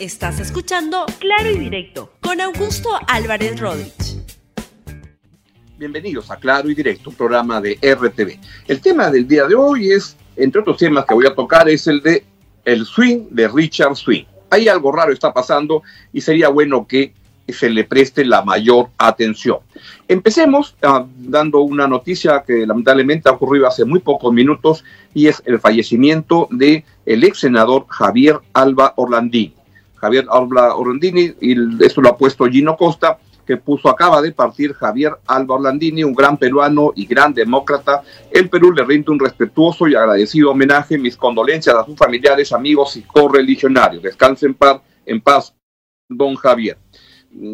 [0.00, 4.22] Estás escuchando Claro y Directo con Augusto Álvarez Rodríguez.
[5.76, 8.38] Bienvenidos a Claro y Directo, programa de RTV.
[8.68, 11.88] El tema del día de hoy es, entre otros temas que voy a tocar, es
[11.88, 12.24] el de
[12.64, 14.24] el swing de Richard Swing.
[14.50, 17.12] Hay algo raro está pasando y sería bueno que
[17.48, 19.58] se le preste la mayor atención.
[20.06, 25.42] Empecemos uh, dando una noticia que lamentablemente ha ocurrido hace muy pocos minutos y es
[25.44, 29.57] el fallecimiento de el ex senador Javier Alba Orlandini.
[30.00, 34.74] Javier Alba Orlandini, y esto lo ha puesto Gino Costa, que puso acaba de partir
[34.74, 38.02] Javier Alba Orlandini, un gran peruano y gran demócrata.
[38.30, 42.96] El Perú le rinde un respetuoso y agradecido homenaje, mis condolencias a sus familiares, amigos
[42.96, 44.02] y correligionarios.
[44.02, 45.54] Descansen en paz, en paz
[46.08, 46.76] don Javier.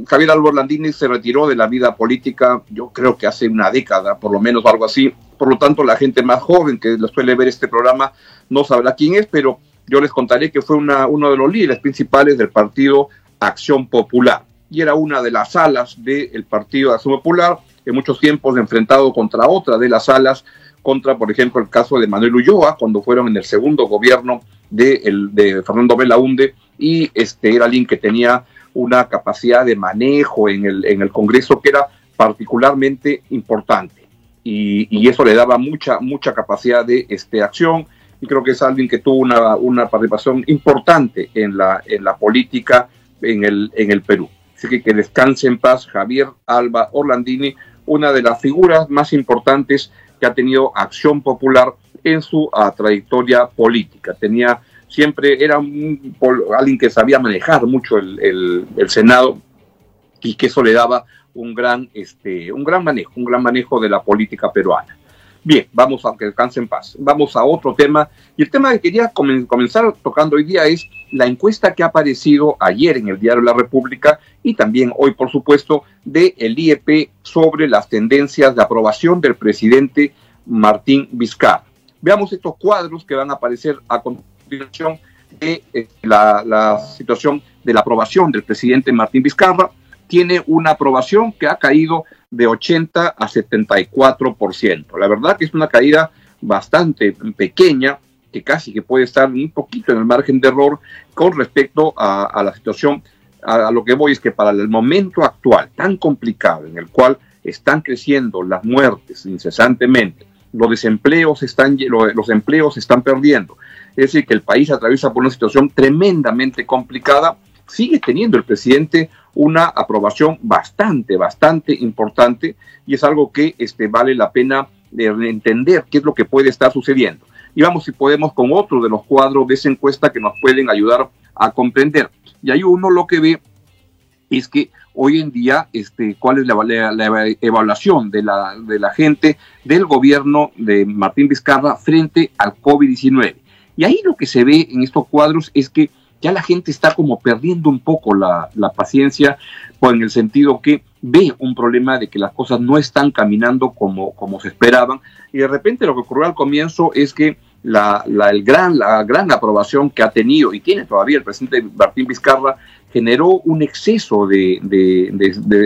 [0.07, 4.19] Javier Alba Orlandini se retiró de la vida política, yo creo que hace una década,
[4.19, 5.13] por lo menos algo así.
[5.39, 8.13] Por lo tanto, la gente más joven que suele ver este programa
[8.49, 11.79] no sabrá quién es, pero yo les contaré que fue una, uno de los líderes
[11.79, 17.15] principales del partido Acción Popular y era una de las alas del partido de Acción
[17.15, 20.45] Popular, en muchos tiempos enfrentado contra otra de las alas,
[20.83, 25.63] contra, por ejemplo, el caso de Manuel Ulloa, cuando fueron en el segundo gobierno de,
[25.65, 31.03] Fernando Belaunde, y este era alguien que tenía una capacidad de manejo en el, en
[31.03, 34.07] el Congreso que era particularmente importante.
[34.43, 37.87] Y, y, eso le daba mucha, mucha capacidad de este, acción
[38.27, 42.89] creo que es alguien que tuvo una, una participación importante en la, en la política
[43.21, 44.29] en el, en el Perú.
[44.57, 47.55] Así que que descanse en paz Javier Alba Orlandini,
[47.87, 53.47] una de las figuras más importantes que ha tenido Acción Popular en su uh, trayectoria
[53.47, 54.15] política.
[54.15, 56.17] Tenía siempre, era un,
[56.57, 59.39] alguien que sabía manejar mucho el, el, el Senado
[60.23, 63.89] y que eso le daba un gran, este, un gran manejo, un gran manejo de
[63.89, 64.97] la política peruana.
[65.47, 66.97] Bien, vamos a que descanse en paz.
[66.99, 68.09] Vamos a otro tema.
[68.35, 72.57] Y el tema que quería comenzar tocando hoy día es la encuesta que ha aparecido
[72.59, 77.69] ayer en el Diario La República y también hoy, por supuesto, de el IEP sobre
[77.69, 80.15] las tendencias de aprobación del presidente
[80.47, 81.65] Martín Vizcarra.
[82.01, 84.99] Veamos estos cuadros que van a aparecer a continuación
[85.39, 89.71] de eh, la situación de la aprobación del presidente Martín Vizcarra.
[90.07, 92.05] Tiene una aprobación que ha caído
[92.37, 94.99] de 80 a 74%.
[94.99, 97.99] La verdad que es una caída bastante pequeña,
[98.33, 100.81] que casi que puede estar un poquito en el margen de error
[101.15, 103.03] con respecto a, la situación.
[103.43, 106.89] A, a, lo que voy es que para el momento actual, tan complicado, en el
[106.89, 113.59] cual están creciendo las muertes incesantemente, los desempleos están, los empleos están perdiendo,
[113.91, 117.37] es decir, que el país atraviesa por una situación tremendamente complicada,
[117.67, 124.15] sigue teniendo el presidente una aprobación bastante, bastante importante y es algo que este, vale
[124.15, 127.27] la pena de entender qué es lo que puede estar sucediendo.
[127.55, 130.71] Y vamos si podemos con otro de los cuadros de esa encuesta que nos pueden
[130.71, 132.11] ayudar a comprender.
[132.43, 133.41] Y ahí uno lo que ve
[134.31, 138.79] es que hoy en día, este, cuál es la, la, la evaluación de la, de
[138.79, 143.35] la gente del gobierno de Martín Vizcarra frente al COVID-19.
[143.77, 145.91] Y ahí lo que se ve en estos cuadros es que
[146.25, 149.37] ya la gente está como perdiendo un poco la, la paciencia,
[149.79, 153.73] pues en el sentido que ve un problema de que las cosas no están caminando
[153.73, 155.01] como, como se esperaban,
[155.35, 159.31] y de repente lo que ocurrió al comienzo es que la, el gran, la gran
[159.31, 162.57] aprobación que ha tenido y tiene todavía el presidente Martín Vizcarra
[162.91, 164.61] generó un exceso de,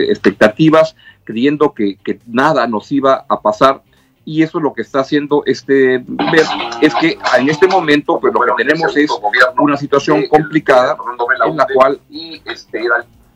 [0.09, 0.93] expectativas
[1.23, 3.81] creyendo que, nada nos iba a pasar
[4.29, 6.45] y eso lo que está haciendo este ver
[6.81, 9.09] es que en este momento pues lo que tenemos es
[9.57, 10.95] una situación complicada
[11.47, 11.99] en la cual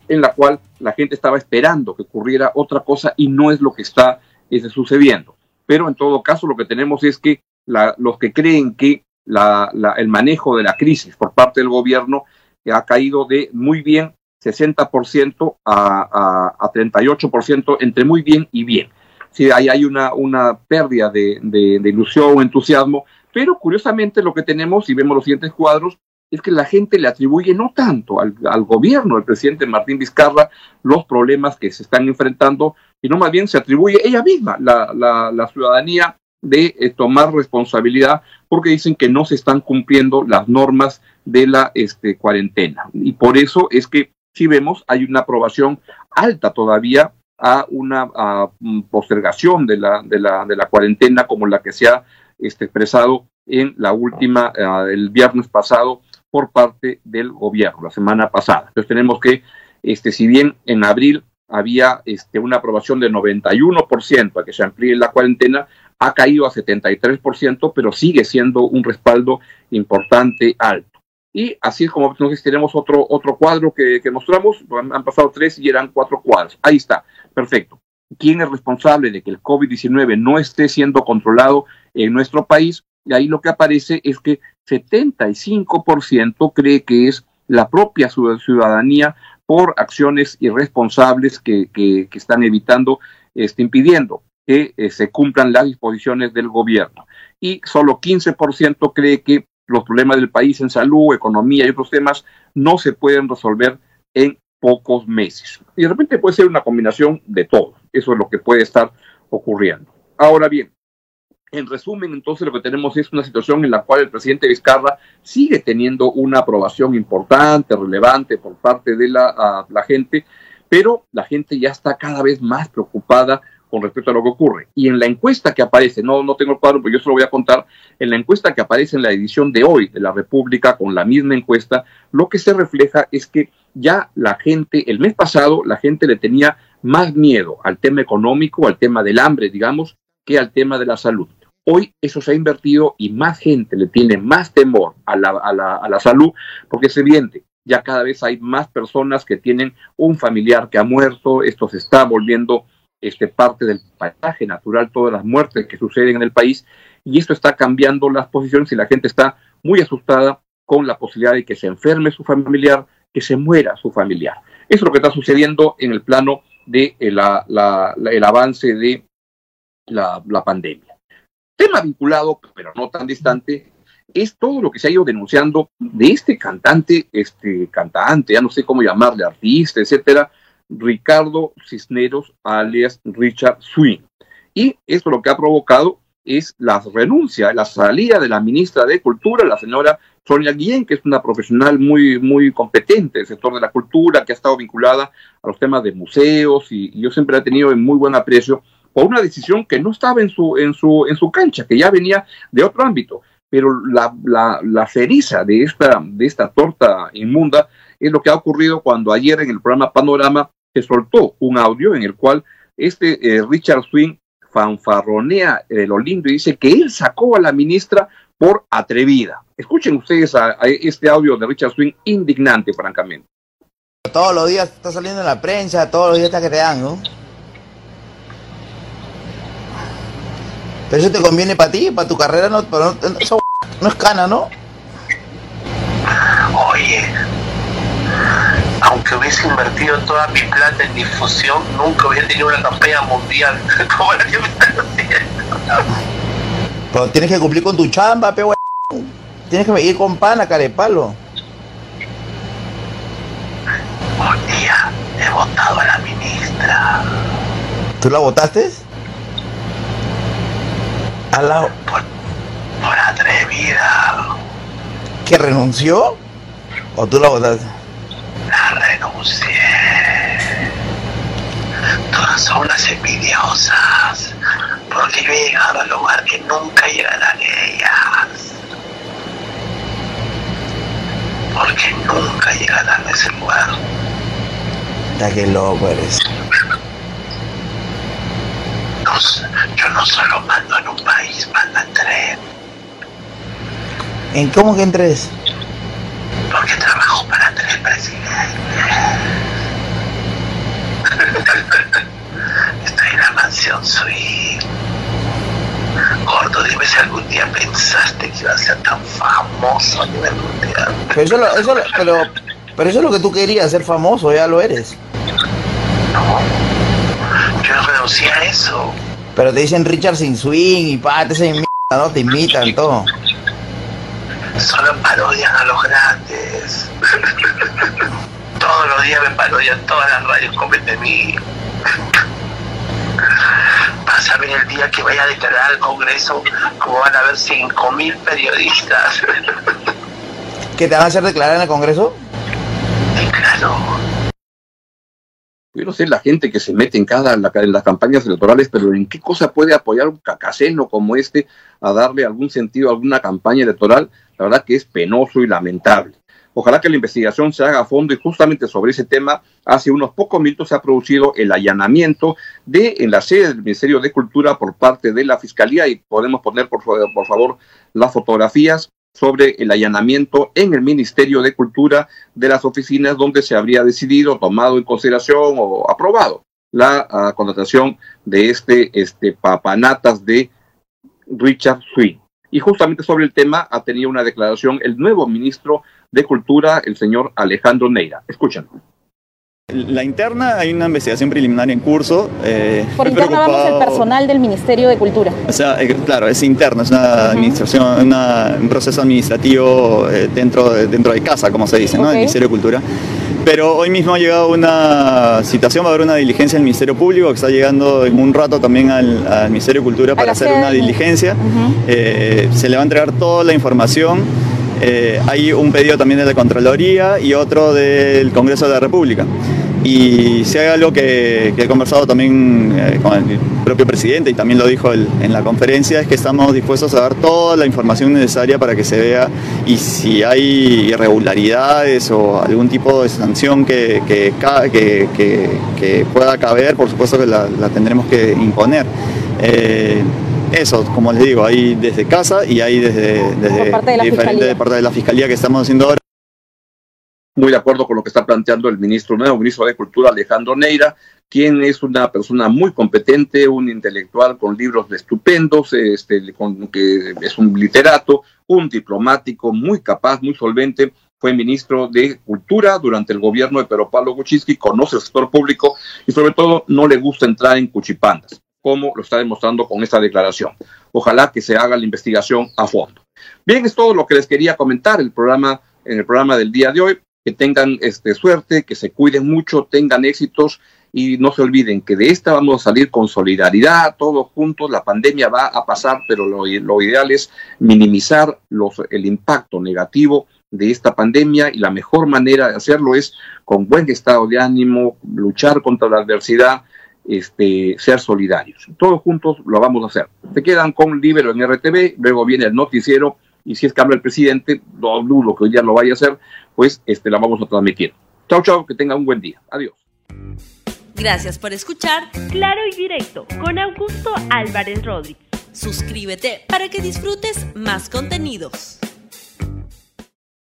[0.07, 3.73] en la cual la gente estaba esperando que ocurriera otra cosa y no es lo
[3.73, 4.19] que está
[4.51, 5.35] este, sucediendo.
[5.65, 9.71] Pero en todo caso lo que tenemos es que la, los que creen que la,
[9.73, 12.25] la, el manejo de la crisis por parte del gobierno
[12.71, 18.91] ha caído de muy bien 60% a, a, a 38% entre muy bien y bien
[19.33, 24.33] sí, ahí hay una, una pérdida de, de, de ilusión o entusiasmo, pero curiosamente lo
[24.33, 25.97] que tenemos, si vemos los siguientes cuadros,
[26.31, 30.49] es que la gente le atribuye no tanto al, al gobierno del presidente Martín Vizcarra
[30.81, 35.31] los problemas que se están enfrentando, sino más bien se atribuye ella misma, la, la,
[35.31, 41.01] la ciudadanía, de eh, tomar responsabilidad porque dicen que no se están cumpliendo las normas
[41.25, 42.89] de la este, cuarentena.
[42.93, 45.79] Y por eso es que si vemos, hay una aprobación
[46.11, 47.13] alta todavía
[47.45, 48.49] a una a,
[48.89, 52.05] postergación de la, de, la, de la cuarentena como la que se ha
[52.39, 56.01] este, expresado en la última, uh, el viernes pasado
[56.31, 58.67] por parte del gobierno, la semana pasada.
[58.69, 59.43] Entonces tenemos que,
[59.83, 64.95] este, si bien en abril había este, una aprobación de 91% a que se amplíe
[64.95, 65.67] la cuarentena,
[65.99, 71.01] ha caído a 73%, pero sigue siendo un respaldo importante alto.
[71.33, 74.63] Y así es como tenemos otro, otro cuadro que mostramos,
[74.93, 76.57] han, pasado tres y eran cuatro cuadros.
[76.61, 77.79] Ahí está, perfecto.
[78.17, 82.83] ¿Quién es responsable de que el COVID-19 no esté siendo controlado en nuestro país?
[83.05, 84.39] Y ahí lo que aparece es que
[84.69, 89.15] 75% cree que es la propia ciudadanía
[89.45, 92.99] por acciones irresponsables que, que, están evitando,
[93.35, 97.05] este, impidiendo que eh, se cumplan las disposiciones del gobierno.
[97.39, 102.25] Y solo 15% cree que los problemas del país en salud, economía y otros temas
[102.53, 103.79] no se pueden resolver
[104.13, 105.59] en pocos meses.
[105.75, 107.73] Y de repente puede ser una combinación de todo.
[107.91, 108.93] Eso es lo que puede estar
[109.29, 109.93] ocurriendo.
[110.17, 110.71] Ahora bien,
[111.51, 114.97] en resumen, entonces lo que tenemos es una situación en la cual el presidente Vizcarra
[115.21, 120.25] sigue teniendo una aprobación importante, relevante por parte de la, la gente,
[120.69, 123.41] pero la gente ya está cada vez más preocupada
[123.73, 124.67] con respecto a lo que ocurre.
[124.75, 127.13] Y en la encuesta que aparece, no, no tengo el cuadro, pero yo se lo
[127.13, 127.65] voy a contar,
[127.97, 131.03] en la encuesta que aparece en la edición de hoy de la República, con la
[131.03, 135.77] misma encuesta, lo que se refleja es que ya la gente, el mes pasado, la
[135.77, 140.51] gente le tenía más miedo al tema económico, al tema del hambre, digamos, que al
[140.51, 141.27] tema de la salud.
[141.65, 145.51] Hoy eso se ha invertido y más gente le tiene más temor a la, a
[145.51, 146.31] la, a la salud,
[146.69, 150.83] porque es evidente, ya cada vez hay más personas que tienen un familiar que ha
[150.83, 152.67] muerto, esto se está volviendo
[153.03, 156.65] este, parte del paisaje natural, todas las muertes que suceden en el país,
[157.03, 161.33] y esto está cambiando las posiciones y la gente está muy asustada con la posibilidad
[161.33, 164.37] de que se enferme su familiar, que se muera su familiar.
[164.69, 167.45] Eso es lo que está sucediendo en el plano de eh, la,
[168.09, 169.05] el avance de
[169.87, 170.95] la, la pandemia.
[171.57, 173.71] Tema vinculado, pero no tan distante,
[174.13, 178.49] es todo lo que se ha ido denunciando de este cantante, este cantante, ya no
[178.49, 180.31] sé cómo llamarle, artista, etcétera,
[180.69, 183.99] Ricardo Cisneros, alias Richard Swing.
[184.53, 189.01] Y esto lo que ha provocado es la renuncia, la salida de la ministra de
[189.01, 193.59] Cultura, la señora Sonia Guillén, que es una profesional muy, muy competente del sector de
[193.59, 195.11] la cultura, que ha estado vinculada
[195.41, 198.63] a los temas de museos y, yo siempre he tenido en muy buen aprecio
[198.93, 201.91] por una decisión que no estaba en su, en su, en su cancha, que ya
[201.91, 203.21] venía de otro ámbito.
[203.49, 207.67] Pero la, la, la ceriza de esta, de esta torta inmunda
[207.99, 211.95] es lo que ha ocurrido cuando ayer en el programa Panorama se soltó un audio
[211.95, 212.43] en el cual
[212.75, 214.15] este eh, Richard Swing
[214.51, 219.43] fanfarronea eh, lo lindo y dice que él sacó a la ministra por atrevida.
[219.55, 223.27] Escuchen ustedes a, este audio de Richard Swing indignante, francamente.
[224.11, 226.97] Todos los días está saliendo en la prensa, todos los días está creando.
[226.97, 227.23] ¿no?
[230.89, 233.39] Pero eso te conviene para ti, para tu carrera, no, no, eso
[233.81, 234.49] no es cana, ¿no?
[236.71, 237.03] Oye,
[238.83, 243.57] aunque hubiese invertido toda mi plata en difusión, nunca hubiera tenido una campaña mundial
[243.97, 245.43] como la que me están haciendo.
[246.91, 248.43] Pero tienes que cumplir con tu chamba, pe
[249.49, 251.15] Tienes que ir con pana, carepalo.
[254.19, 257.03] Un día he votado a la ministra.
[258.01, 258.69] ¿Tú la votaste?
[261.31, 261.61] A la...
[261.61, 262.01] Por,
[262.81, 264.35] por atrevida.
[265.25, 266.17] ¿Que renunció?
[266.95, 267.82] ¿O tú la votaste?
[272.93, 274.33] Envidiosas,
[274.91, 278.53] porque yo he llegado al lugar que nunca llegarán ellas.
[281.53, 283.69] Porque nunca llegarán a ese lugar.
[285.13, 286.19] Está que loco eres.
[289.75, 292.37] yo no solo mando en un país, mando en tres.
[294.33, 295.29] ¿En cómo que en tres?
[296.53, 298.53] porque trabajo para tres presidentes.
[302.85, 304.65] Estoy en la mansión suite.
[306.25, 310.93] Gordo, dime si algún día pensaste que iba a ser tan famoso a nivel mundial.
[311.13, 312.23] Pero eso, eso, pero,
[312.75, 314.95] pero eso es lo que tú querías, ser famoso, ya lo eres.
[316.13, 316.39] No,
[317.63, 318.93] yo renuncié a eso.
[319.35, 322.09] Pero te dicen Richard sin swing y pa, te dicen ¿no?
[322.09, 323.05] Te imitan todo
[324.59, 326.89] solo parodian a los grandes.
[328.59, 331.35] Todos los días me parodian todas las radios comen de mí.
[334.61, 336.43] El día que vaya a declarar al Congreso
[336.77, 339.23] como van a haber 5.000 periodistas.
[340.77, 342.15] ¿Qué te van a hacer declarar en el Congreso?
[343.31, 343.75] claro.
[345.75, 348.93] Yo no sé la gente que se mete en cada en, las campañas electorales, pero
[348.93, 351.47] ¿en qué cosa puede apoyar un cacaceno como este
[351.81, 354.11] a darle algún sentido a alguna campaña electoral?
[354.37, 356.15] La verdad que es penoso y lamentable.
[356.53, 360.11] Ojalá que la investigación se haga a fondo y justamente sobre ese tema, hace unos
[360.11, 364.57] pocos minutos se ha producido el allanamiento de en la sede del Ministerio de Cultura
[364.59, 367.57] por parte de la Fiscalía y podemos poner por, favor
[367.93, 373.55] las fotografías sobre el allanamiento en el Ministerio de Cultura de las oficinas donde se
[373.55, 380.49] habría decidido, tomado en consideración o aprobado la uh, contratación de este, este papanatas de
[381.27, 382.17] Richard Swing.
[382.49, 385.83] Y justamente sobre el tema ha tenido una declaración el nuevo ministro
[386.13, 388.21] de Cultura, el señor Alejandro Neira.
[388.27, 388.69] Escúchenlo.
[389.73, 392.29] La interna, hay una investigación preliminar en curso.
[392.43, 395.31] Eh, Por interna vamos el personal del Ministerio de Cultura.
[395.47, 400.69] O sea, eh, claro, es interno, es una administración, una, un proceso administrativo eh, dentro,
[400.69, 402.03] de, dentro de casa, como se dice, ¿no?
[402.03, 402.11] Okay.
[402.11, 402.81] El Ministerio de Cultura.
[403.45, 407.29] Pero hoy mismo ha llegado una situación, va a haber una diligencia del Ministerio Público
[407.29, 410.71] que está llegando en un rato también al, al Ministerio de Cultura para hacer una
[410.71, 411.33] diligencia.
[411.33, 411.73] Uh -huh.
[411.87, 414.23] eh, se le va a entregar toda la información.
[414.81, 419.25] Eh, hay un pedido también de la Contraloría y otro del Congreso de la República.
[419.83, 424.57] Y si hay algo que, he conversado también eh, con el propio presidente y también
[424.57, 428.57] lo dijo en la conferencia, es que estamos dispuestos a dar toda la información necesaria
[428.57, 429.27] para que se vea
[429.65, 434.01] y si hay irregularidades o algún tipo de sanción que,
[436.13, 438.85] pueda caber, por supuesto que la, la tendremos que imponer.
[439.41, 440.01] Eh,
[440.53, 444.75] eso, como les digo, hay desde casa y hay desde, desde parte de diferentes partes
[444.75, 445.97] de la fiscalía que estamos haciendo ahora.
[447.35, 450.55] Muy de acuerdo con lo que está planteando el ministro nuevo, ministro de Cultura Alejandro
[450.55, 450.95] Neira,
[451.27, 457.37] quien es una persona muy competente, un intelectual con libros estupendos, este, con, que es
[457.39, 463.57] un literato, un diplomático muy capaz, muy solvente, fue ministro de Cultura durante el gobierno
[463.57, 467.57] de Pedro Pablo Kuczynski, conoce el sector público y sobre todo no le gusta entrar
[467.57, 470.53] en cuchipandas como lo está demostrando con esta declaración.
[470.93, 473.03] Ojalá que se haga la investigación a fondo.
[473.45, 476.71] Bien, es todo lo que les quería comentar el programa, en el programa del día
[476.71, 476.99] de hoy.
[477.25, 480.59] Que tengan este, suerte, que se cuiden mucho, tengan éxitos
[480.91, 484.69] y no se olviden que de esta vamos a salir con solidaridad, todos juntos.
[484.69, 487.29] La pandemia va a pasar, pero lo, ideal es
[487.59, 493.13] minimizar los, el impacto negativo de esta pandemia y la mejor manera de hacerlo es
[493.43, 496.63] con buen estado de ánimo, luchar contra la adversidad
[497.07, 498.67] este, ser solidarios.
[498.77, 500.09] Todos juntos lo vamos a hacer.
[500.33, 503.95] Se quedan con Libero en RTV, luego viene el noticiero y si es que habla
[503.95, 506.17] el presidente, no dudo que hoy día lo vaya a hacer,
[506.55, 507.93] pues este, la vamos a transmitir.
[508.29, 509.41] Chao, chao, que tengan un buen día.
[509.51, 509.73] Adiós.
[510.95, 515.23] Gracias por escuchar Claro y Directo con Augusto Álvarez Rodríguez.
[515.51, 518.79] Suscríbete para que disfrutes más contenidos.